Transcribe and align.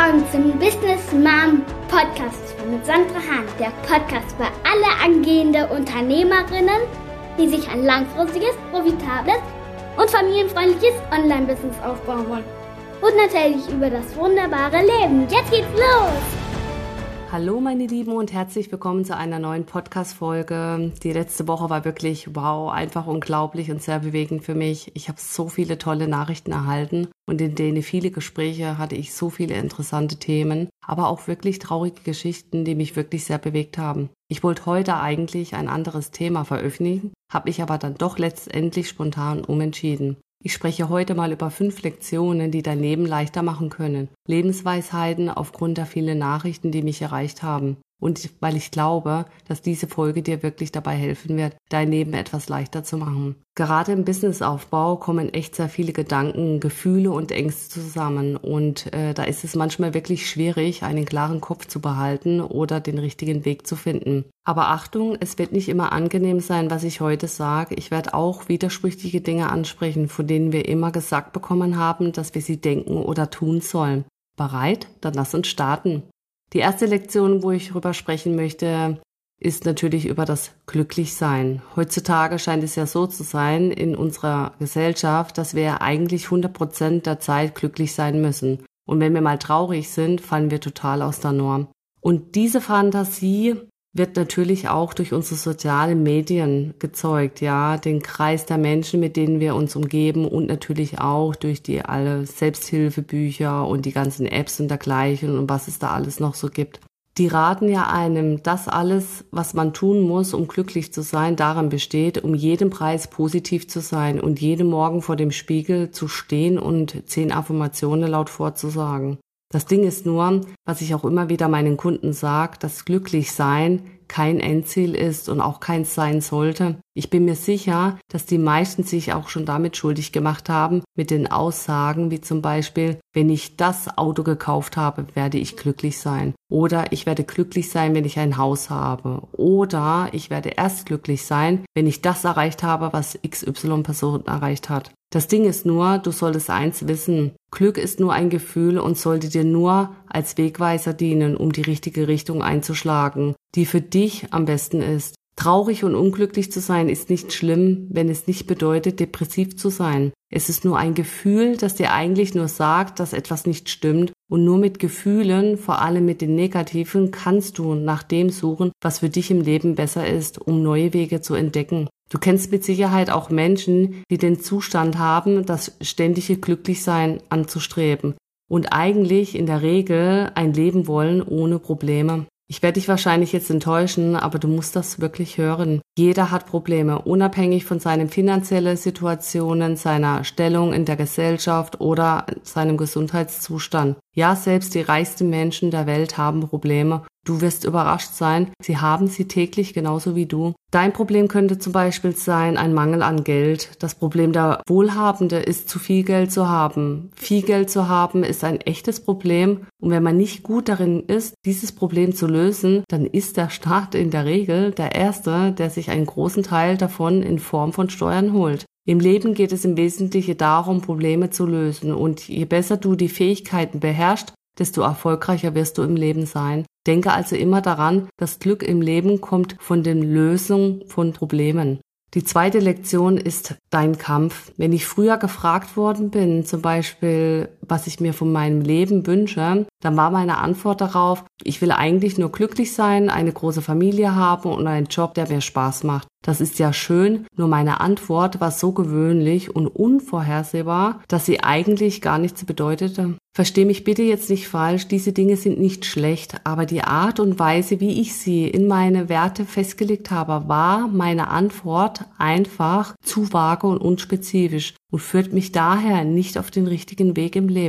willkommen 0.00 0.24
zum 0.32 0.58
Business 0.58 1.12
Mom 1.12 1.62
Podcast 1.88 2.54
mit 2.70 2.86
Sandra 2.86 3.16
Hahn. 3.16 3.44
Der 3.58 3.70
Podcast 3.86 4.34
für 4.36 4.46
alle 4.64 5.04
angehende 5.04 5.66
Unternehmerinnen, 5.66 6.80
die 7.38 7.48
sich 7.48 7.68
ein 7.68 7.84
langfristiges, 7.84 8.56
profitables 8.70 9.40
und 9.98 10.08
familienfreundliches 10.08 10.96
Online-Business 11.12 11.76
aufbauen 11.84 12.28
wollen. 12.30 12.44
Und 13.02 13.16
natürlich 13.16 13.68
über 13.68 13.90
das 13.90 14.16
wunderbare 14.16 14.80
Leben. 14.80 15.26
Jetzt 15.28 15.50
geht's 15.50 15.68
los! 15.72 16.39
Hallo 17.32 17.60
meine 17.60 17.86
Lieben 17.86 18.10
und 18.10 18.32
herzlich 18.32 18.72
willkommen 18.72 19.04
zu 19.04 19.16
einer 19.16 19.38
neuen 19.38 19.64
Podcast-Folge. 19.64 20.92
Die 21.00 21.12
letzte 21.12 21.46
Woche 21.46 21.70
war 21.70 21.84
wirklich 21.84 22.34
wow, 22.34 22.72
einfach 22.72 23.06
unglaublich 23.06 23.70
und 23.70 23.80
sehr 23.80 24.00
bewegend 24.00 24.42
für 24.42 24.56
mich. 24.56 24.90
Ich 24.96 25.08
habe 25.08 25.20
so 25.20 25.48
viele 25.48 25.78
tolle 25.78 26.08
Nachrichten 26.08 26.50
erhalten 26.50 27.06
und 27.28 27.40
in 27.40 27.54
denen 27.54 27.84
viele 27.84 28.10
Gespräche 28.10 28.78
hatte 28.78 28.96
ich 28.96 29.14
so 29.14 29.30
viele 29.30 29.54
interessante 29.54 30.16
Themen, 30.16 30.70
aber 30.84 31.06
auch 31.06 31.28
wirklich 31.28 31.60
traurige 31.60 32.00
Geschichten, 32.02 32.64
die 32.64 32.74
mich 32.74 32.96
wirklich 32.96 33.24
sehr 33.24 33.38
bewegt 33.38 33.78
haben. 33.78 34.10
Ich 34.28 34.42
wollte 34.42 34.66
heute 34.66 34.96
eigentlich 34.96 35.54
ein 35.54 35.68
anderes 35.68 36.10
Thema 36.10 36.44
veröffentlichen, 36.44 37.12
habe 37.32 37.48
mich 37.48 37.62
aber 37.62 37.78
dann 37.78 37.94
doch 37.94 38.18
letztendlich 38.18 38.88
spontan 38.88 39.44
umentschieden. 39.44 40.16
Ich 40.42 40.54
spreche 40.54 40.88
heute 40.88 41.14
mal 41.14 41.32
über 41.32 41.50
fünf 41.50 41.82
Lektionen, 41.82 42.50
die 42.50 42.62
dein 42.62 42.80
Leben 42.80 43.04
leichter 43.04 43.42
machen 43.42 43.68
können. 43.68 44.08
Lebensweisheiten 44.26 45.28
aufgrund 45.28 45.76
der 45.76 45.84
vielen 45.84 46.18
Nachrichten, 46.18 46.72
die 46.72 46.82
mich 46.82 47.02
erreicht 47.02 47.42
haben. 47.42 47.76
Und 48.00 48.30
weil 48.40 48.56
ich 48.56 48.70
glaube, 48.70 49.26
dass 49.46 49.62
diese 49.62 49.86
Folge 49.86 50.22
dir 50.22 50.42
wirklich 50.42 50.72
dabei 50.72 50.96
helfen 50.96 51.36
wird, 51.36 51.54
dein 51.68 51.90
Leben 51.90 52.14
etwas 52.14 52.48
leichter 52.48 52.82
zu 52.82 52.96
machen. 52.96 53.36
Gerade 53.54 53.92
im 53.92 54.06
Businessaufbau 54.06 54.96
kommen 54.96 55.34
echt 55.34 55.54
sehr 55.54 55.68
viele 55.68 55.92
Gedanken, 55.92 56.60
Gefühle 56.60 57.10
und 57.10 57.30
Ängste 57.30 57.80
zusammen. 57.80 58.36
Und 58.36 58.92
äh, 58.94 59.12
da 59.12 59.24
ist 59.24 59.44
es 59.44 59.54
manchmal 59.54 59.92
wirklich 59.92 60.28
schwierig, 60.28 60.82
einen 60.82 61.04
klaren 61.04 61.42
Kopf 61.42 61.66
zu 61.66 61.80
behalten 61.80 62.40
oder 62.40 62.80
den 62.80 62.98
richtigen 62.98 63.44
Weg 63.44 63.66
zu 63.66 63.76
finden. 63.76 64.24
Aber 64.44 64.68
Achtung, 64.68 65.16
es 65.20 65.38
wird 65.38 65.52
nicht 65.52 65.68
immer 65.68 65.92
angenehm 65.92 66.40
sein, 66.40 66.70
was 66.70 66.84
ich 66.84 67.02
heute 67.02 67.28
sage. 67.28 67.74
Ich 67.74 67.90
werde 67.90 68.14
auch 68.14 68.48
widersprüchliche 68.48 69.20
Dinge 69.20 69.50
ansprechen, 69.50 70.08
von 70.08 70.26
denen 70.26 70.52
wir 70.52 70.66
immer 70.66 70.90
gesagt 70.90 71.34
bekommen 71.34 71.76
haben, 71.76 72.12
dass 72.12 72.34
wir 72.34 72.40
sie 72.40 72.56
denken 72.56 72.96
oder 72.96 73.28
tun 73.30 73.60
sollen. 73.60 74.06
Bereit? 74.36 74.86
Dann 75.02 75.12
lass 75.12 75.34
uns 75.34 75.48
starten. 75.48 76.02
Die 76.52 76.58
erste 76.58 76.86
Lektion, 76.86 77.42
wo 77.42 77.52
ich 77.52 77.68
darüber 77.68 77.94
sprechen 77.94 78.34
möchte, 78.34 79.00
ist 79.40 79.64
natürlich 79.64 80.06
über 80.06 80.24
das 80.24 80.52
Glücklichsein. 80.66 81.62
Heutzutage 81.76 82.38
scheint 82.38 82.62
es 82.62 82.76
ja 82.76 82.86
so 82.86 83.06
zu 83.06 83.22
sein 83.22 83.70
in 83.70 83.96
unserer 83.96 84.52
Gesellschaft, 84.58 85.38
dass 85.38 85.54
wir 85.54 85.80
eigentlich 85.80 86.26
100 86.26 86.52
Prozent 86.52 87.06
der 87.06 87.20
Zeit 87.20 87.54
glücklich 87.54 87.94
sein 87.94 88.20
müssen. 88.20 88.64
Und 88.86 89.00
wenn 89.00 89.14
wir 89.14 89.22
mal 89.22 89.38
traurig 89.38 89.88
sind, 89.88 90.20
fallen 90.20 90.50
wir 90.50 90.60
total 90.60 91.02
aus 91.02 91.20
der 91.20 91.32
Norm. 91.32 91.68
Und 92.00 92.34
diese 92.34 92.60
Fantasie 92.60 93.56
wird 93.92 94.16
natürlich 94.16 94.68
auch 94.68 94.94
durch 94.94 95.12
unsere 95.12 95.34
sozialen 95.34 96.02
Medien 96.02 96.74
gezeugt, 96.78 97.40
ja, 97.40 97.76
den 97.76 98.02
Kreis 98.02 98.46
der 98.46 98.58
Menschen, 98.58 99.00
mit 99.00 99.16
denen 99.16 99.40
wir 99.40 99.56
uns 99.56 99.74
umgeben 99.74 100.26
und 100.26 100.46
natürlich 100.46 101.00
auch 101.00 101.34
durch 101.34 101.62
die 101.62 101.84
alle 101.84 102.24
Selbsthilfebücher 102.24 103.66
und 103.66 103.86
die 103.86 103.92
ganzen 103.92 104.26
Apps 104.26 104.60
und 104.60 104.68
dergleichen 104.68 105.36
und 105.36 105.48
was 105.48 105.66
es 105.66 105.80
da 105.80 105.90
alles 105.90 106.20
noch 106.20 106.34
so 106.34 106.48
gibt. 106.48 106.80
Die 107.18 107.26
raten 107.26 107.68
ja 107.68 107.88
einem, 107.88 108.42
dass 108.44 108.68
alles, 108.68 109.24
was 109.32 109.52
man 109.52 109.74
tun 109.74 110.02
muss, 110.02 110.32
um 110.32 110.46
glücklich 110.46 110.92
zu 110.92 111.02
sein, 111.02 111.34
daran 111.34 111.68
besteht, 111.68 112.22
um 112.22 112.34
jeden 112.34 112.70
Preis 112.70 113.08
positiv 113.08 113.68
zu 113.68 113.80
sein 113.80 114.20
und 114.20 114.40
jeden 114.40 114.68
Morgen 114.68 115.02
vor 115.02 115.16
dem 115.16 115.32
Spiegel 115.32 115.90
zu 115.90 116.06
stehen 116.06 116.58
und 116.58 117.02
zehn 117.06 117.32
Affirmationen 117.32 118.08
laut 118.08 118.30
vorzusagen. 118.30 119.18
Das 119.52 119.66
Ding 119.66 119.82
ist 119.82 120.06
nur, 120.06 120.42
was 120.64 120.80
ich 120.80 120.94
auch 120.94 121.04
immer 121.04 121.28
wieder 121.28 121.48
meinen 121.48 121.76
Kunden 121.76 122.12
sage, 122.12 122.56
dass 122.60 122.84
glücklich 122.84 123.32
sein 123.32 123.82
kein 124.10 124.40
Endziel 124.40 124.96
ist 124.96 125.28
und 125.28 125.40
auch 125.40 125.60
keins 125.60 125.94
sein 125.94 126.20
sollte. 126.20 126.80
Ich 126.94 127.10
bin 127.10 127.24
mir 127.24 127.36
sicher, 127.36 127.96
dass 128.08 128.26
die 128.26 128.38
meisten 128.38 128.82
sich 128.82 129.12
auch 129.12 129.28
schon 129.28 129.46
damit 129.46 129.76
schuldig 129.76 130.10
gemacht 130.10 130.48
haben, 130.48 130.82
mit 130.96 131.12
den 131.12 131.30
Aussagen 131.30 132.10
wie 132.10 132.20
zum 132.20 132.42
Beispiel, 132.42 132.98
wenn 133.14 133.30
ich 133.30 133.56
das 133.56 133.96
Auto 133.96 134.24
gekauft 134.24 134.76
habe, 134.76 135.06
werde 135.14 135.38
ich 135.38 135.56
glücklich 135.56 136.00
sein. 136.00 136.34
Oder 136.50 136.90
ich 136.90 137.06
werde 137.06 137.22
glücklich 137.22 137.70
sein, 137.70 137.94
wenn 137.94 138.04
ich 138.04 138.18
ein 138.18 138.36
Haus 138.36 138.68
habe. 138.68 139.22
Oder 139.30 140.08
ich 140.10 140.28
werde 140.28 140.50
erst 140.56 140.86
glücklich 140.86 141.24
sein, 141.24 141.64
wenn 141.76 141.86
ich 141.86 142.02
das 142.02 142.24
erreicht 142.24 142.64
habe, 142.64 142.92
was 142.92 143.16
XY 143.24 143.82
Person 143.82 144.26
erreicht 144.26 144.68
hat. 144.68 144.90
Das 145.12 145.26
Ding 145.26 145.44
ist 145.44 145.66
nur, 145.66 145.98
du 145.98 146.10
solltest 146.10 146.50
eins 146.50 146.86
wissen. 146.86 147.32
Glück 147.50 147.78
ist 147.78 147.98
nur 147.98 148.12
ein 148.12 148.30
Gefühl 148.30 148.78
und 148.78 148.96
sollte 148.96 149.28
dir 149.28 149.44
nur 149.44 149.90
als 150.08 150.38
Wegweiser 150.38 150.94
dienen, 150.94 151.36
um 151.36 151.52
die 151.52 151.62
richtige 151.62 152.06
Richtung 152.06 152.42
einzuschlagen, 152.42 153.34
die 153.54 153.66
für 153.66 153.80
dich 153.80 154.32
am 154.32 154.44
besten 154.44 154.80
ist. 154.82 155.14
Traurig 155.36 155.84
und 155.84 155.94
unglücklich 155.94 156.52
zu 156.52 156.60
sein 156.60 156.88
ist 156.88 157.08
nicht 157.08 157.32
schlimm, 157.32 157.86
wenn 157.88 158.10
es 158.10 158.26
nicht 158.26 158.46
bedeutet, 158.46 159.00
depressiv 159.00 159.56
zu 159.56 159.70
sein. 159.70 160.12
Es 160.30 160.48
ist 160.48 160.64
nur 160.64 160.76
ein 160.76 160.94
Gefühl, 160.94 161.56
das 161.56 161.74
dir 161.74 161.92
eigentlich 161.92 162.34
nur 162.34 162.46
sagt, 162.46 163.00
dass 163.00 163.14
etwas 163.14 163.46
nicht 163.46 163.70
stimmt 163.70 164.12
und 164.30 164.44
nur 164.44 164.58
mit 164.58 164.78
Gefühlen, 164.78 165.56
vor 165.56 165.80
allem 165.80 166.04
mit 166.04 166.20
den 166.20 166.34
negativen, 166.34 167.10
kannst 167.10 167.58
du 167.58 167.74
nach 167.74 168.02
dem 168.02 168.30
suchen, 168.30 168.70
was 168.82 168.98
für 168.98 169.08
dich 169.08 169.30
im 169.30 169.40
Leben 169.40 169.76
besser 169.76 170.06
ist, 170.06 170.38
um 170.38 170.62
neue 170.62 170.92
Wege 170.92 171.20
zu 171.22 171.34
entdecken. 171.34 171.88
Du 172.10 172.18
kennst 172.18 172.52
mit 172.52 172.62
Sicherheit 172.62 173.08
auch 173.08 173.30
Menschen, 173.30 174.04
die 174.10 174.18
den 174.18 174.40
Zustand 174.40 174.98
haben, 174.98 175.46
das 175.46 175.76
ständige 175.80 176.36
Glücklichsein 176.36 177.22
anzustreben 177.28 178.14
und 178.48 178.72
eigentlich 178.72 179.36
in 179.36 179.46
der 179.46 179.62
Regel 179.62 180.32
ein 180.34 180.52
Leben 180.52 180.86
wollen 180.86 181.22
ohne 181.22 181.58
Probleme. 181.58 182.26
Ich 182.50 182.64
werde 182.64 182.80
dich 182.80 182.88
wahrscheinlich 182.88 183.32
jetzt 183.32 183.48
enttäuschen, 183.48 184.16
aber 184.16 184.40
du 184.40 184.48
musst 184.48 184.74
das 184.74 184.98
wirklich 184.98 185.38
hören. 185.38 185.80
Jeder 185.96 186.32
hat 186.32 186.46
Probleme, 186.46 187.00
unabhängig 187.00 187.64
von 187.64 187.78
seinen 187.78 188.08
finanziellen 188.08 188.76
Situationen, 188.76 189.76
seiner 189.76 190.24
Stellung 190.24 190.72
in 190.72 190.84
der 190.84 190.96
Gesellschaft 190.96 191.80
oder 191.80 192.26
seinem 192.42 192.76
Gesundheitszustand. 192.76 193.98
Ja, 194.14 194.34
selbst 194.34 194.74
die 194.74 194.80
reichsten 194.80 195.30
Menschen 195.30 195.70
der 195.70 195.86
Welt 195.86 196.18
haben 196.18 196.40
Probleme 196.40 197.02
Du 197.26 197.42
wirst 197.42 197.64
überrascht 197.64 198.14
sein, 198.14 198.50
sie 198.62 198.78
haben 198.78 199.06
sie 199.06 199.28
täglich 199.28 199.74
genauso 199.74 200.16
wie 200.16 200.24
du. 200.24 200.54
Dein 200.70 200.94
Problem 200.94 201.28
könnte 201.28 201.58
zum 201.58 201.72
Beispiel 201.72 202.16
sein 202.16 202.56
ein 202.56 202.72
Mangel 202.72 203.02
an 203.02 203.24
Geld. 203.24 203.70
Das 203.78 203.94
Problem 203.94 204.32
der 204.32 204.62
Wohlhabende 204.66 205.38
ist 205.38 205.68
zu 205.68 205.78
viel 205.78 206.02
Geld 206.02 206.32
zu 206.32 206.48
haben. 206.48 207.10
Viel 207.16 207.42
Geld 207.42 207.68
zu 207.68 207.88
haben 207.88 208.24
ist 208.24 208.42
ein 208.42 208.60
echtes 208.62 209.00
Problem 209.00 209.66
und 209.82 209.90
wenn 209.90 210.02
man 210.02 210.16
nicht 210.16 210.42
gut 210.42 210.70
darin 210.70 211.04
ist, 211.06 211.34
dieses 211.44 211.72
Problem 211.72 212.14
zu 212.14 212.26
lösen, 212.26 212.84
dann 212.88 213.04
ist 213.04 213.36
der 213.36 213.50
Staat 213.50 213.94
in 213.94 214.10
der 214.10 214.24
Regel 214.24 214.70
der 214.70 214.94
Erste, 214.94 215.52
der 215.52 215.68
sich 215.68 215.90
einen 215.90 216.06
großen 216.06 216.42
Teil 216.42 216.78
davon 216.78 217.22
in 217.22 217.38
Form 217.38 217.74
von 217.74 217.90
Steuern 217.90 218.32
holt. 218.32 218.64
Im 218.86 218.98
Leben 218.98 219.34
geht 219.34 219.52
es 219.52 219.64
im 219.64 219.76
Wesentlichen 219.76 220.36
darum, 220.36 220.80
Probleme 220.80 221.30
zu 221.30 221.46
lösen 221.46 221.92
und 221.92 222.28
je 222.28 222.44
besser 222.44 222.76
du 222.76 222.96
die 222.96 223.08
Fähigkeiten 223.08 223.80
beherrschst, 223.80 224.32
desto 224.58 224.82
erfolgreicher 224.82 225.54
wirst 225.54 225.78
du 225.78 225.82
im 225.82 225.96
Leben 225.96 226.26
sein. 226.26 226.64
Denke 226.86 227.12
also 227.12 227.36
immer 227.36 227.60
daran, 227.60 228.08
das 228.18 228.38
Glück 228.38 228.62
im 228.62 228.80
Leben 228.80 229.20
kommt 229.20 229.56
von 229.60 229.82
den 229.82 230.02
Lösungen 230.02 230.82
von 230.86 231.12
Problemen. 231.12 231.80
Die 232.14 232.24
zweite 232.24 232.58
Lektion 232.58 233.18
ist 233.18 233.54
dein 233.70 233.96
Kampf. 233.96 234.50
Wenn 234.56 234.72
ich 234.72 234.86
früher 234.86 235.16
gefragt 235.16 235.76
worden 235.76 236.10
bin, 236.10 236.44
zum 236.44 236.60
Beispiel, 236.60 237.48
was 237.70 237.86
ich 237.86 238.00
mir 238.00 238.12
von 238.12 238.32
meinem 238.32 238.60
Leben 238.60 239.06
wünsche, 239.06 239.66
dann 239.80 239.96
war 239.96 240.10
meine 240.10 240.38
Antwort 240.38 240.80
darauf, 240.80 241.24
ich 241.42 241.60
will 241.62 241.72
eigentlich 241.72 242.18
nur 242.18 242.32
glücklich 242.32 242.74
sein, 242.74 243.08
eine 243.08 243.32
große 243.32 243.62
Familie 243.62 244.14
haben 244.14 244.50
und 244.50 244.66
einen 244.66 244.86
Job, 244.86 245.14
der 245.14 245.28
mir 245.28 245.40
Spaß 245.40 245.84
macht. 245.84 246.08
Das 246.22 246.42
ist 246.42 246.58
ja 246.58 246.74
schön, 246.74 247.26
nur 247.34 247.48
meine 247.48 247.80
Antwort 247.80 248.40
war 248.40 248.50
so 248.50 248.72
gewöhnlich 248.72 249.54
und 249.56 249.68
unvorhersehbar, 249.68 251.00
dass 251.08 251.24
sie 251.24 251.42
eigentlich 251.42 252.02
gar 252.02 252.18
nichts 252.18 252.44
bedeutete. 252.44 253.16
Versteh 253.32 253.64
mich 253.64 253.84
bitte 253.84 254.02
jetzt 254.02 254.28
nicht 254.28 254.48
falsch, 254.48 254.88
diese 254.88 255.12
Dinge 255.12 255.36
sind 255.36 255.58
nicht 255.58 255.86
schlecht, 255.86 256.40
aber 256.44 256.66
die 256.66 256.82
Art 256.82 257.20
und 257.20 257.38
Weise, 257.38 257.80
wie 257.80 258.00
ich 258.00 258.14
sie 258.14 258.46
in 258.46 258.66
meine 258.66 259.08
Werte 259.08 259.46
festgelegt 259.46 260.10
habe, 260.10 260.48
war 260.48 260.88
meine 260.88 261.28
Antwort 261.28 262.04
einfach 262.18 262.94
zu 263.02 263.32
vage 263.32 263.68
und 263.68 263.78
unspezifisch 263.78 264.74
und 264.90 264.98
führt 264.98 265.32
mich 265.32 265.52
daher 265.52 266.04
nicht 266.04 266.36
auf 266.36 266.50
den 266.50 266.66
richtigen 266.66 267.16
Weg 267.16 267.36
im 267.36 267.48
Leben. 267.48 267.59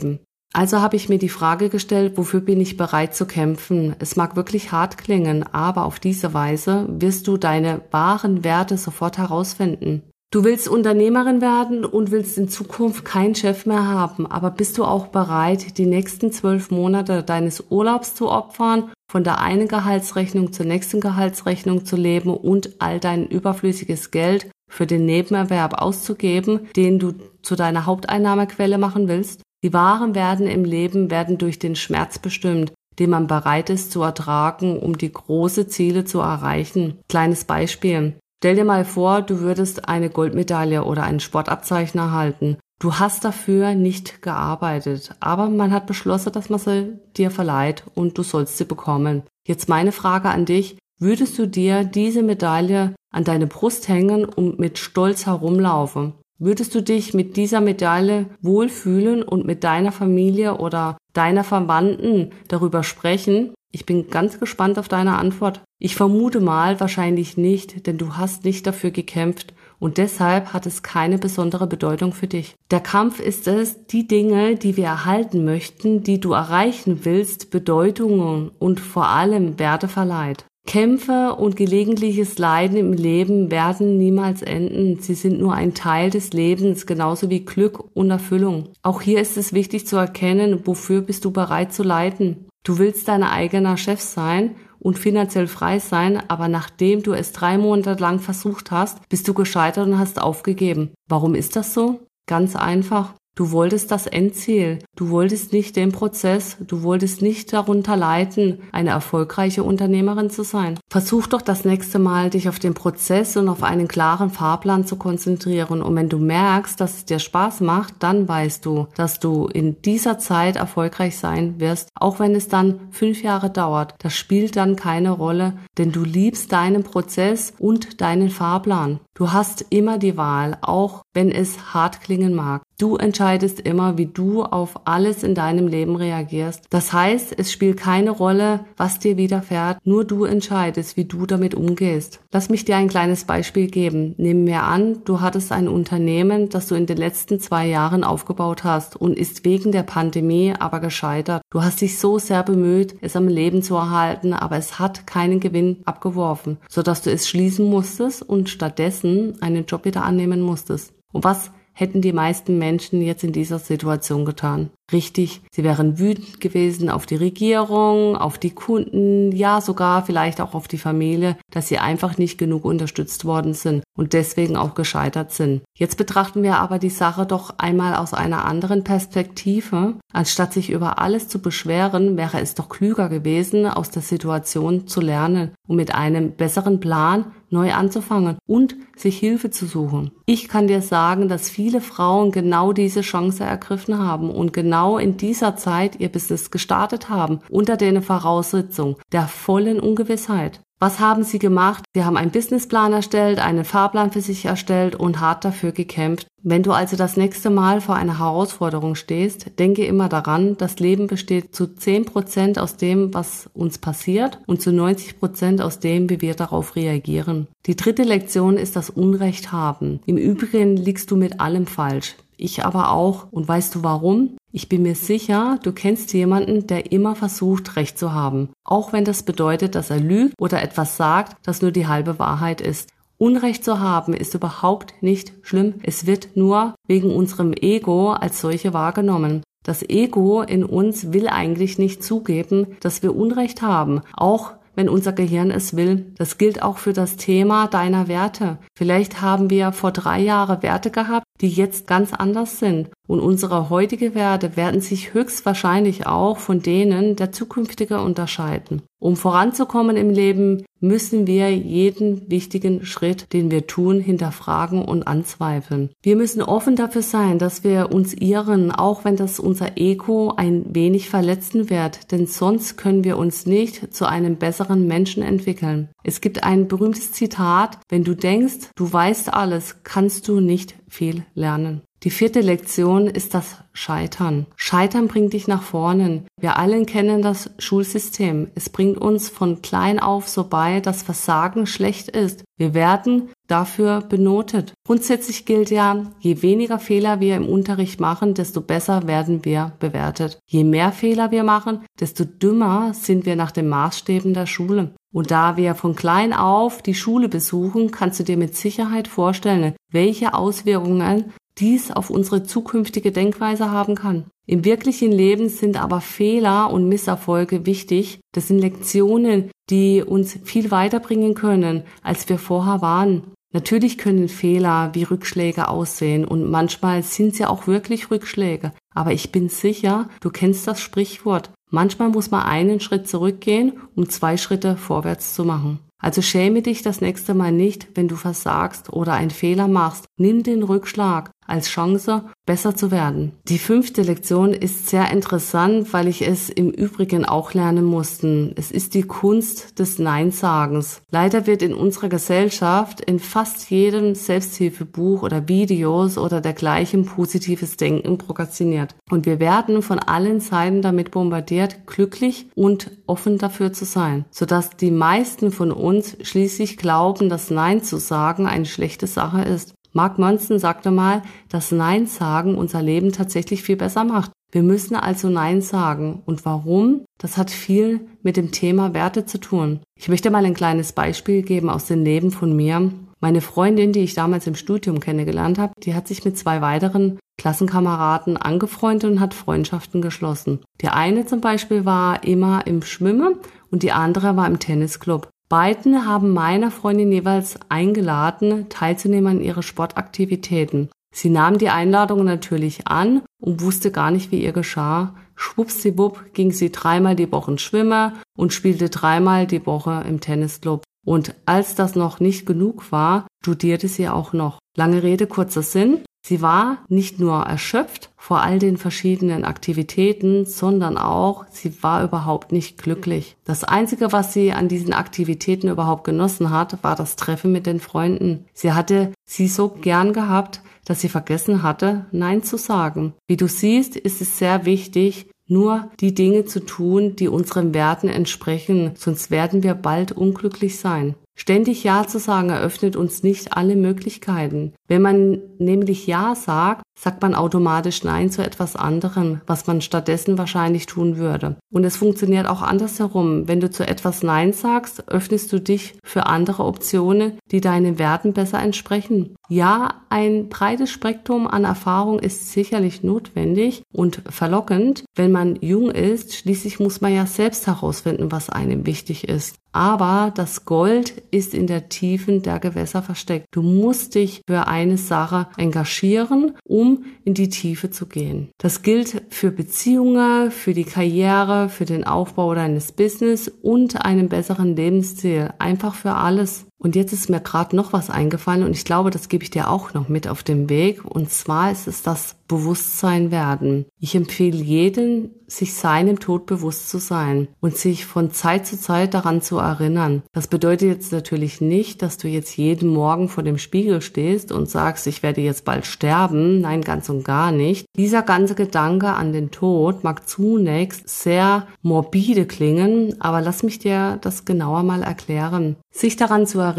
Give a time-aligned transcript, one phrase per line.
[0.54, 3.96] Also habe ich mir die Frage gestellt, wofür bin ich bereit zu kämpfen?
[4.00, 9.18] Es mag wirklich hart klingen, aber auf diese Weise wirst du deine wahren Werte sofort
[9.18, 10.04] herausfinden.
[10.34, 14.86] Du willst Unternehmerin werden und willst in Zukunft keinen Chef mehr haben, aber bist du
[14.86, 20.66] auch bereit, die nächsten zwölf Monate deines Urlaubs zu opfern, von der einen Gehaltsrechnung zur
[20.66, 27.14] nächsten Gehaltsrechnung zu leben und all dein überflüssiges Geld für den Nebenerwerb auszugeben, den du
[27.42, 29.42] zu deiner Haupteinnahmequelle machen willst?
[29.63, 34.02] Die wahren Werden im Leben werden durch den Schmerz bestimmt, den man bereit ist zu
[34.02, 37.00] ertragen, um die große Ziele zu erreichen.
[37.10, 38.18] Kleines Beispiel.
[38.40, 42.58] Stell dir mal vor, du würdest eine Goldmedaille oder ein Sportabzeichen erhalten.
[42.81, 48.18] Du hast dafür nicht gearbeitet, aber man hat beschlossen, dass man sie dir verleiht und
[48.18, 49.22] du sollst sie bekommen.
[49.48, 50.80] Jetzt meine Frage an dich.
[51.00, 56.13] Würdest du dir diese Medaille an deine Brust hängen und mit Stolz herumlaufen?
[56.44, 62.82] Würdest du dich mit dieser Medaille wohlfühlen und mit deiner Familie oder deiner Verwandten darüber
[62.82, 63.54] sprechen?
[63.72, 65.62] Ich bin ganz gespannt auf deine Antwort.
[65.78, 70.82] Ich vermute mal wahrscheinlich nicht, denn du hast nicht dafür gekämpft und deshalb hat es
[70.82, 72.56] keine besondere Bedeutung für dich.
[72.72, 78.50] Der Kampf ist es, die Dinge, die wir erhalten möchten, die du erreichen willst, Bedeutungen
[78.58, 80.46] und vor allem Werte verleiht.
[80.68, 85.00] Kämpfe und gelegentliches Leiden im Leben werden niemals enden.
[85.02, 88.69] Sie sind nur ein Teil des Lebens, genauso wie Glück und Erfüllung.
[88.84, 92.48] Auch hier ist es wichtig zu erkennen, wofür bist du bereit zu leiden.
[92.63, 97.58] Du willst dein eigener Chef sein und finanziell frei sein, aber nachdem du es drei
[97.58, 100.92] Monate lang versucht hast, bist du gescheitert und hast aufgegeben.
[101.10, 102.02] Warum ist das so?
[102.28, 103.13] Ganz einfach.
[103.33, 108.89] Du wolltest das Endziel, du wolltest nicht den Prozess, du wolltest nicht darunter leiden, eine
[108.89, 110.78] erfolgreiche Unternehmerin zu sein.
[110.89, 114.98] Versuch doch das nächste Mal, dich auf den Prozess und auf einen klaren Fahrplan zu
[114.98, 115.81] konzentrieren.
[115.81, 119.81] Und wenn du merkst, dass es dir Spaß macht, dann weißt du, dass du in
[119.81, 123.95] dieser Zeit erfolgreich sein wirst, auch wenn es dann fünf Jahre dauert.
[124.00, 129.00] Das spielt dann keine Rolle, denn du liebst deinen Prozess und deinen Fahrplan.
[129.13, 132.63] Du hast immer die Wahl, auch wenn es hart klingen mag.
[132.81, 136.63] Du entscheidest immer, wie du auf alles in deinem Leben reagierst.
[136.72, 141.54] Das heißt, es spielt keine Rolle, was dir widerfährt, nur du entscheidest, wie du damit
[141.54, 142.22] umgehst.
[142.31, 144.16] Lass mich dir ein kleines Beispiel geben.
[144.18, 148.63] Nehmen wir an, du hattest ein Unternehmen, das du in den letzten zwei Jahren aufgebaut
[148.63, 151.44] hast und ist wegen der Pandemie aber gescheitert.
[151.51, 155.39] Du hast dich so sehr bemüht, es am Leben zu erhalten, aber es hat keinen
[155.39, 160.95] Gewinn abgeworfen, sodass du es schließen musstest und stattdessen einen Job wieder annehmen musstest.
[161.12, 164.70] Und was hätten die meisten Menschen jetzt in dieser Situation getan?
[164.92, 170.54] Richtig, sie wären wütend gewesen auf die Regierung, auf die Kunden, ja sogar vielleicht auch
[170.54, 175.32] auf die Familie, dass sie einfach nicht genug unterstützt worden sind und deswegen auch gescheitert
[175.32, 175.62] sind.
[175.78, 179.96] Jetzt betrachten wir aber die Sache doch einmal aus einer anderen Perspektive.
[180.12, 185.00] Anstatt sich über alles zu beschweren, wäre es doch klüger gewesen, aus der Situation zu
[185.00, 190.12] lernen und mit einem besseren Plan neu anzufangen und sich Hilfe zu suchen.
[190.25, 195.18] Ich kann dir sagen, dass viele Frauen genau diese Chance ergriffen haben und genau in
[195.18, 200.62] dieser Zeit ihr Business gestartet haben, unter den Voraussetzungen der vollen Ungewissheit.
[200.81, 201.83] Was haben sie gemacht?
[201.94, 206.25] Sie haben einen Businessplan erstellt, einen Fahrplan für sich erstellt und hart dafür gekämpft.
[206.42, 211.06] Wenn du also das nächste Mal vor einer Herausforderung stehst, denke immer daran, das Leben
[211.06, 216.33] besteht zu 10% aus dem, was uns passiert und zu 90% aus dem, wie wir
[216.33, 217.45] darauf reagieren.
[217.68, 220.00] Die dritte Lektion ist das Unrecht haben.
[220.07, 223.28] Im Übrigen liegst du mit allem falsch ich aber auch.
[223.32, 224.38] Und weißt du warum?
[224.52, 228.50] Ich bin mir sicher, du kennst jemanden, der immer versucht, Recht zu haben.
[228.66, 232.60] Auch wenn das bedeutet, dass er lügt oder etwas sagt, das nur die halbe Wahrheit
[232.62, 232.90] ist.
[233.18, 235.76] Unrecht zu haben ist überhaupt nicht schlimm.
[235.84, 239.44] Es wird nur wegen unserem Ego als solche wahrgenommen.
[239.64, 245.13] Das Ego in uns will eigentlich nicht zugeben, dass wir Unrecht haben, auch wenn unser
[245.13, 246.13] Gehirn es will.
[246.18, 248.58] Das gilt auch für das Thema deiner Werte.
[248.75, 252.89] Vielleicht haben wir vor drei Jahren Werte gehabt, die jetzt ganz anders sind.
[253.12, 258.84] Und unsere heutige Werte werden sich höchstwahrscheinlich auch von denen der zukünftigen unterscheiden.
[259.01, 265.89] Um voranzukommen im Leben, müssen wir jeden wichtigen Schritt, den wir tun, hinterfragen und anzweifeln.
[266.01, 270.74] Wir müssen offen dafür sein, dass wir uns irren, auch wenn das unser Ego ein
[270.74, 275.89] wenig verletzen wird, denn sonst können wir uns nicht zu einem besseren Menschen entwickeln.
[276.06, 281.25] Es gibt ein berühmtes Zitat, wenn du denkst, du weißt alles, kannst du nicht viel
[281.34, 281.82] lernen.
[282.03, 284.48] Die vierte Lektion ist das Scheitern.
[284.55, 286.24] Scheitern bringt dich nach vorne.
[286.39, 288.50] Wir allen kennen das Schulsystem.
[288.55, 292.43] Es bringt uns von klein auf so bei, dass Versagen schlecht ist.
[292.58, 294.74] Wir werden dafür benotet.
[294.84, 300.39] Grundsätzlich gilt ja, je weniger Fehler wir im Unterricht machen, desto besser werden wir bewertet.
[300.48, 304.96] Je mehr Fehler wir machen, desto dümmer sind wir nach den Maßstäben der Schule.
[305.13, 309.75] Und da wir von klein auf die Schule besuchen, kannst du dir mit Sicherheit vorstellen,
[309.91, 314.25] welche Auswirkungen dies auf unsere zukünftige Denkweise haben kann.
[314.48, 318.20] Im wirklichen Leben sind aber Fehler und Misserfolge wichtig.
[318.34, 323.24] Das sind Lektionen, die uns viel weiterbringen können, als wir vorher waren.
[323.53, 328.72] Natürlich können Fehler wie Rückschläge aussehen und manchmal sind sie auch wirklich Rückschläge.
[328.94, 331.51] Aber ich bin sicher, du kennst das Sprichwort.
[331.70, 335.80] Manchmal muss man einen Schritt zurückgehen, um zwei Schritte vorwärts zu machen.
[336.01, 340.06] Also schäme dich das nächste Mal nicht, wenn du versagst oder einen Fehler machst.
[340.18, 343.33] Nimm den Rückschlag als Chance, besser zu werden.
[343.48, 348.53] Die fünfte Lektion ist sehr interessant, weil ich es im Übrigen auch lernen musste.
[348.55, 351.01] Es ist die Kunst des Neinsagens.
[351.12, 358.17] Leider wird in unserer Gesellschaft in fast jedem Selbsthilfebuch oder Videos oder dergleichen positives Denken
[358.17, 358.95] prokrastiniert.
[359.10, 364.71] Und wir werden von allen Seiten damit bombardiert, glücklich und offen dafür zu sein, sodass
[364.77, 369.74] die meisten von uns schließlich glauben, dass Nein zu sagen eine schlechte Sache ist.
[369.93, 374.31] Mark Monson sagte mal, dass Nein sagen unser Leben tatsächlich viel besser macht.
[374.51, 376.21] Wir müssen also Nein sagen.
[376.25, 377.05] Und warum?
[377.17, 379.79] Das hat viel mit dem Thema Werte zu tun.
[379.98, 382.91] Ich möchte mal ein kleines Beispiel geben aus dem Leben von mir.
[383.21, 387.19] Meine Freundin, die ich damals im Studium kennengelernt habe, die hat sich mit zwei weiteren
[387.38, 390.60] Klassenkameraden angefreundet und hat Freundschaften geschlossen.
[390.81, 393.36] Die eine zum Beispiel war immer im Schwimmen
[393.71, 395.29] und die andere war im Tennisclub.
[395.51, 400.89] Beiden haben meiner Freundin jeweils eingeladen, teilzunehmen an ihre Sportaktivitäten.
[401.13, 405.13] Sie nahm die Einladung natürlich an und wusste gar nicht, wie ihr geschah.
[405.36, 410.84] Schwuppsdiwupp ging sie dreimal die Woche schwimmen und spielte dreimal die Woche im Tennisclub.
[411.05, 414.60] Und als das noch nicht genug war, studierte sie auch noch.
[414.77, 416.00] Lange Rede, kurzer Sinn.
[416.24, 422.51] Sie war nicht nur erschöpft vor all den verschiedenen Aktivitäten, sondern auch, sie war überhaupt
[422.51, 423.36] nicht glücklich.
[423.44, 427.80] Das Einzige, was sie an diesen Aktivitäten überhaupt genossen hat, war das Treffen mit den
[427.80, 428.46] Freunden.
[428.54, 433.13] Sie hatte sie so gern gehabt, dass sie vergessen hatte, Nein zu sagen.
[433.28, 438.08] Wie du siehst, ist es sehr wichtig, nur die Dinge zu tun, die unseren Werten
[438.08, 441.16] entsprechen, sonst werden wir bald unglücklich sein.
[441.36, 444.74] Ständig Ja zu sagen eröffnet uns nicht alle Möglichkeiten.
[444.88, 450.38] Wenn man nämlich Ja sagt, sagt man automatisch Nein zu etwas anderem, was man stattdessen
[450.38, 451.56] wahrscheinlich tun würde.
[451.72, 453.48] Und es funktioniert auch andersherum.
[453.48, 458.34] Wenn du zu etwas Nein sagst, öffnest du dich für andere Optionen, die deinen Werten
[458.34, 459.36] besser entsprechen.
[459.50, 466.36] Ja, ein breites Spektrum an Erfahrung ist sicherlich notwendig und verlockend, wenn man jung ist.
[466.36, 469.56] Schließlich muss man ja selbst herausfinden, was einem wichtig ist.
[469.72, 473.46] Aber das Gold ist in der Tiefen der Gewässer versteckt.
[473.51, 478.50] Du musst dich für eine Sache engagieren, um in die Tiefe zu gehen.
[478.58, 484.75] Das gilt für Beziehungen, für die Karriere, für den Aufbau deines Business und einen besseren
[484.75, 485.54] Lebensstil.
[485.60, 486.66] Einfach für alles.
[486.82, 489.70] Und jetzt ist mir gerade noch was eingefallen und ich glaube, das gebe ich dir
[489.70, 491.06] auch noch mit auf dem Weg.
[491.06, 493.86] Und zwar ist es das Bewusstsein werden.
[494.00, 499.14] Ich empfehle jeden, sich seinem Tod bewusst zu sein und sich von Zeit zu Zeit
[499.14, 500.24] daran zu erinnern.
[500.34, 504.70] Das bedeutet jetzt natürlich nicht, dass du jetzt jeden Morgen vor dem Spiegel stehst und
[504.70, 506.62] sagst, ich werde jetzt bald sterben.
[506.62, 507.86] Nein, ganz und gar nicht.
[507.96, 514.18] Dieser ganze Gedanke an den Tod mag zunächst sehr morbide klingen, aber lass mich dir
[514.22, 515.76] das genauer mal erklären.
[515.92, 516.71] Sich daran zu erinnern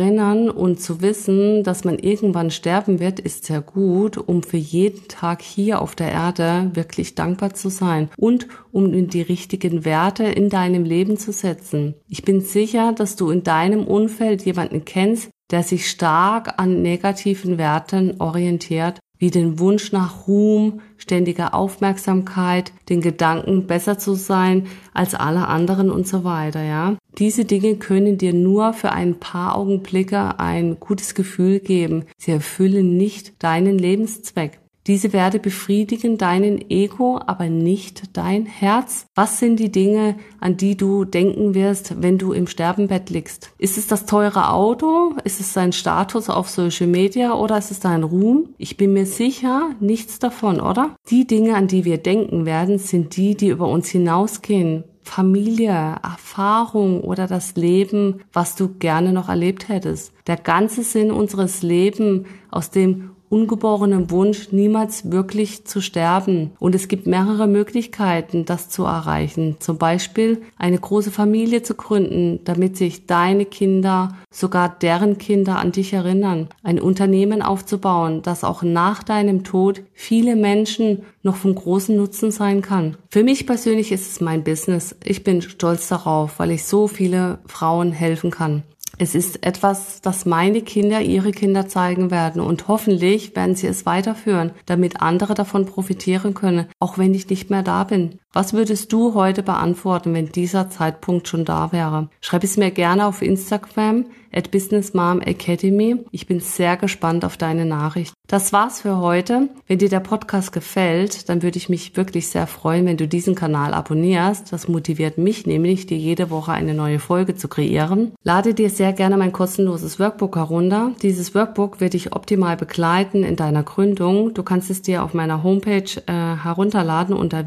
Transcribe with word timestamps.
und 0.50 0.80
zu 0.80 1.00
wissen, 1.00 1.62
dass 1.64 1.84
man 1.84 1.98
irgendwann 1.98 2.50
sterben 2.50 3.00
wird, 3.00 3.20
ist 3.20 3.44
sehr 3.44 3.60
gut, 3.60 4.16
um 4.16 4.42
für 4.42 4.56
jeden 4.56 5.08
Tag 5.08 5.42
hier 5.42 5.80
auf 5.80 5.94
der 5.94 6.10
Erde 6.10 6.70
wirklich 6.74 7.14
dankbar 7.14 7.54
zu 7.54 7.68
sein 7.68 8.08
und 8.16 8.48
um 8.70 9.08
die 9.08 9.22
richtigen 9.22 9.84
Werte 9.84 10.24
in 10.24 10.48
deinem 10.48 10.84
Leben 10.84 11.16
zu 11.16 11.32
setzen. 11.32 11.94
Ich 12.08 12.22
bin 12.22 12.40
sicher, 12.40 12.92
dass 12.92 13.16
du 13.16 13.30
in 13.30 13.42
deinem 13.42 13.86
Umfeld 13.86 14.44
jemanden 14.44 14.84
kennst, 14.84 15.30
der 15.50 15.62
sich 15.62 15.88
stark 15.88 16.58
an 16.58 16.82
negativen 16.82 17.58
Werten 17.58 18.20
orientiert 18.20 18.98
wie 19.22 19.30
den 19.30 19.60
Wunsch 19.60 19.92
nach 19.92 20.26
Ruhm, 20.26 20.80
ständiger 20.98 21.54
Aufmerksamkeit, 21.54 22.72
den 22.88 23.00
Gedanken, 23.00 23.68
besser 23.68 23.96
zu 23.96 24.14
sein 24.14 24.66
als 24.94 25.14
alle 25.14 25.46
anderen 25.46 25.92
und 25.92 26.08
so 26.08 26.24
weiter, 26.24 26.64
ja. 26.64 26.96
Diese 27.18 27.44
Dinge 27.44 27.76
können 27.76 28.18
dir 28.18 28.34
nur 28.34 28.72
für 28.72 28.90
ein 28.90 29.20
paar 29.20 29.54
Augenblicke 29.54 30.40
ein 30.40 30.80
gutes 30.80 31.14
Gefühl 31.14 31.60
geben. 31.60 32.06
Sie 32.18 32.32
erfüllen 32.32 32.96
nicht 32.96 33.40
deinen 33.40 33.78
Lebenszweck. 33.78 34.58
Diese 34.88 35.12
Werte 35.12 35.38
befriedigen 35.38 36.18
deinen 36.18 36.68
Ego, 36.68 37.20
aber 37.24 37.48
nicht 37.48 38.16
dein 38.16 38.46
Herz. 38.46 39.06
Was 39.14 39.38
sind 39.38 39.60
die 39.60 39.70
Dinge, 39.70 40.16
an 40.40 40.56
die 40.56 40.76
du 40.76 41.04
denken 41.04 41.54
wirst, 41.54 42.02
wenn 42.02 42.18
du 42.18 42.32
im 42.32 42.48
Sterbenbett 42.48 43.08
liegst? 43.08 43.52
Ist 43.58 43.78
es 43.78 43.86
das 43.86 44.06
teure 44.06 44.50
Auto? 44.50 45.14
Ist 45.22 45.38
es 45.38 45.52
dein 45.52 45.72
Status 45.72 46.28
auf 46.28 46.48
Social 46.48 46.88
Media 46.88 47.34
oder 47.34 47.58
ist 47.58 47.70
es 47.70 47.78
dein 47.78 48.02
Ruhm? 48.02 48.48
Ich 48.58 48.76
bin 48.76 48.92
mir 48.92 49.06
sicher, 49.06 49.70
nichts 49.78 50.18
davon, 50.18 50.60
oder? 50.60 50.96
Die 51.10 51.28
Dinge, 51.28 51.54
an 51.54 51.68
die 51.68 51.84
wir 51.84 51.98
denken 51.98 52.44
werden, 52.44 52.78
sind 52.78 53.16
die, 53.16 53.36
die 53.36 53.48
über 53.48 53.68
uns 53.68 53.88
hinausgehen. 53.88 54.82
Familie, 55.04 55.96
Erfahrung 56.02 57.02
oder 57.02 57.26
das 57.26 57.56
Leben, 57.56 58.20
was 58.32 58.56
du 58.56 58.68
gerne 58.68 59.12
noch 59.12 59.28
erlebt 59.28 59.68
hättest. 59.68 60.12
Der 60.26 60.36
ganze 60.36 60.82
Sinn 60.82 61.10
unseres 61.10 61.62
Lebens, 61.62 62.26
aus 62.50 62.70
dem 62.70 63.11
ungeborenen 63.32 64.10
Wunsch, 64.10 64.52
niemals 64.52 65.10
wirklich 65.10 65.64
zu 65.64 65.80
sterben. 65.80 66.50
Und 66.58 66.74
es 66.74 66.86
gibt 66.86 67.06
mehrere 67.06 67.46
Möglichkeiten, 67.46 68.44
das 68.44 68.68
zu 68.68 68.84
erreichen. 68.84 69.56
Zum 69.58 69.78
Beispiel 69.78 70.42
eine 70.58 70.78
große 70.78 71.10
Familie 71.10 71.62
zu 71.62 71.74
gründen, 71.74 72.40
damit 72.44 72.76
sich 72.76 73.06
deine 73.06 73.46
Kinder, 73.46 74.10
sogar 74.30 74.68
deren 74.68 75.16
Kinder 75.16 75.56
an 75.56 75.72
dich 75.72 75.94
erinnern. 75.94 76.48
Ein 76.62 76.78
Unternehmen 76.78 77.40
aufzubauen, 77.40 78.20
das 78.20 78.44
auch 78.44 78.62
nach 78.62 79.02
deinem 79.02 79.44
Tod 79.44 79.82
viele 79.94 80.36
Menschen 80.36 81.02
noch 81.22 81.36
von 81.36 81.54
großen 81.54 81.96
Nutzen 81.96 82.30
sein 82.32 82.60
kann. 82.60 82.98
Für 83.08 83.22
mich 83.22 83.46
persönlich 83.46 83.92
ist 83.92 84.10
es 84.10 84.20
mein 84.20 84.44
Business. 84.44 84.94
Ich 85.04 85.24
bin 85.24 85.40
stolz 85.40 85.88
darauf, 85.88 86.38
weil 86.38 86.50
ich 86.50 86.64
so 86.64 86.86
viele 86.86 87.38
Frauen 87.46 87.92
helfen 87.92 88.30
kann. 88.30 88.62
Es 89.02 89.16
ist 89.16 89.44
etwas, 89.44 90.00
das 90.00 90.26
meine 90.26 90.62
Kinder 90.62 91.00
ihre 91.00 91.32
Kinder 91.32 91.66
zeigen 91.66 92.12
werden 92.12 92.40
und 92.40 92.68
hoffentlich 92.68 93.34
werden 93.34 93.56
sie 93.56 93.66
es 93.66 93.84
weiterführen, 93.84 94.52
damit 94.64 95.02
andere 95.02 95.34
davon 95.34 95.66
profitieren 95.66 96.34
können, 96.34 96.66
auch 96.78 96.98
wenn 96.98 97.12
ich 97.12 97.28
nicht 97.28 97.50
mehr 97.50 97.64
da 97.64 97.82
bin. 97.82 98.20
Was 98.34 98.54
würdest 98.54 98.90
du 98.94 99.12
heute 99.12 99.42
beantworten, 99.42 100.14
wenn 100.14 100.32
dieser 100.32 100.70
Zeitpunkt 100.70 101.28
schon 101.28 101.44
da 101.44 101.70
wäre? 101.70 102.08
Schreib 102.22 102.44
es 102.44 102.56
mir 102.56 102.70
gerne 102.70 103.06
auf 103.06 103.20
Instagram 103.20 104.06
at 104.32 104.50
Business 104.50 104.94
Mom 104.94 105.20
Academy. 105.20 105.96
Ich 106.10 106.26
bin 106.26 106.40
sehr 106.40 106.78
gespannt 106.78 107.26
auf 107.26 107.36
deine 107.36 107.66
Nachricht. 107.66 108.14
Das 108.26 108.52
war's 108.52 108.80
für 108.80 108.96
heute. 108.96 109.50
Wenn 109.66 109.78
dir 109.78 109.90
der 109.90 110.00
Podcast 110.00 110.52
gefällt, 110.52 111.28
dann 111.28 111.42
würde 111.42 111.58
ich 111.58 111.68
mich 111.68 111.96
wirklich 111.96 112.28
sehr 112.28 112.46
freuen, 112.46 112.86
wenn 112.86 112.96
du 112.96 113.06
diesen 113.06 113.34
Kanal 113.34 113.74
abonnierst. 113.74 114.50
Das 114.50 114.68
motiviert 114.68 115.18
mich 115.18 115.46
nämlich, 115.46 115.86
dir 115.86 115.98
jede 115.98 116.30
Woche 116.30 116.52
eine 116.52 116.72
neue 116.72 116.98
Folge 116.98 117.34
zu 117.34 117.48
kreieren. 117.48 118.12
Lade 118.24 118.54
dir 118.54 118.70
sehr 118.70 118.94
gerne 118.94 119.18
mein 119.18 119.32
kostenloses 119.32 120.00
Workbook 120.00 120.36
herunter. 120.36 120.92
Dieses 121.02 121.34
Workbook 121.34 121.80
wird 121.80 121.92
dich 121.92 122.14
optimal 122.14 122.56
begleiten 122.56 123.24
in 123.24 123.36
deiner 123.36 123.64
Gründung. 123.64 124.32
Du 124.32 124.42
kannst 124.42 124.70
es 124.70 124.80
dir 124.80 125.04
auf 125.04 125.12
meiner 125.12 125.42
Homepage 125.42 125.84
äh, 126.06 126.12
herunterladen 126.12 127.14
unter 127.14 127.42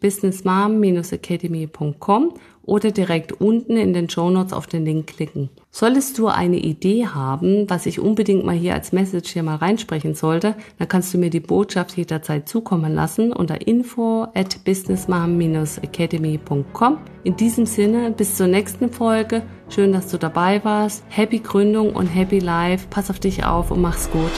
www.businessmom-academy.com 0.00 2.32
oder 2.68 2.90
direkt 2.90 3.40
unten 3.40 3.78
in 3.78 3.94
den 3.94 4.10
Show 4.10 4.28
Notes 4.28 4.52
auf 4.52 4.66
den 4.66 4.84
Link 4.84 5.06
klicken. 5.06 5.48
Solltest 5.70 6.18
du 6.18 6.26
eine 6.26 6.58
Idee 6.58 7.06
haben, 7.06 7.70
was 7.70 7.86
ich 7.86 7.98
unbedingt 7.98 8.44
mal 8.44 8.54
hier 8.54 8.74
als 8.74 8.92
Message 8.92 9.32
hier 9.32 9.42
mal 9.42 9.56
reinsprechen 9.56 10.14
sollte, 10.14 10.54
dann 10.78 10.88
kannst 10.88 11.14
du 11.14 11.18
mir 11.18 11.30
die 11.30 11.40
Botschaft 11.40 11.96
jederzeit 11.96 12.46
zukommen 12.46 12.94
lassen 12.94 13.32
unter 13.32 13.66
info 13.66 14.26
at 14.34 14.62
businessmom-academy.com. 14.64 16.98
In 17.24 17.36
diesem 17.36 17.64
Sinne, 17.64 18.10
bis 18.10 18.36
zur 18.36 18.48
nächsten 18.48 18.92
Folge. 18.92 19.44
Schön, 19.70 19.92
dass 19.92 20.10
du 20.10 20.18
dabei 20.18 20.62
warst. 20.62 21.04
Happy 21.08 21.38
Gründung 21.38 21.94
und 21.94 22.08
Happy 22.08 22.38
Life. 22.38 22.88
Pass 22.90 23.08
auf 23.08 23.18
dich 23.18 23.46
auf 23.46 23.70
und 23.70 23.80
mach's 23.80 24.10
gut. 24.10 24.28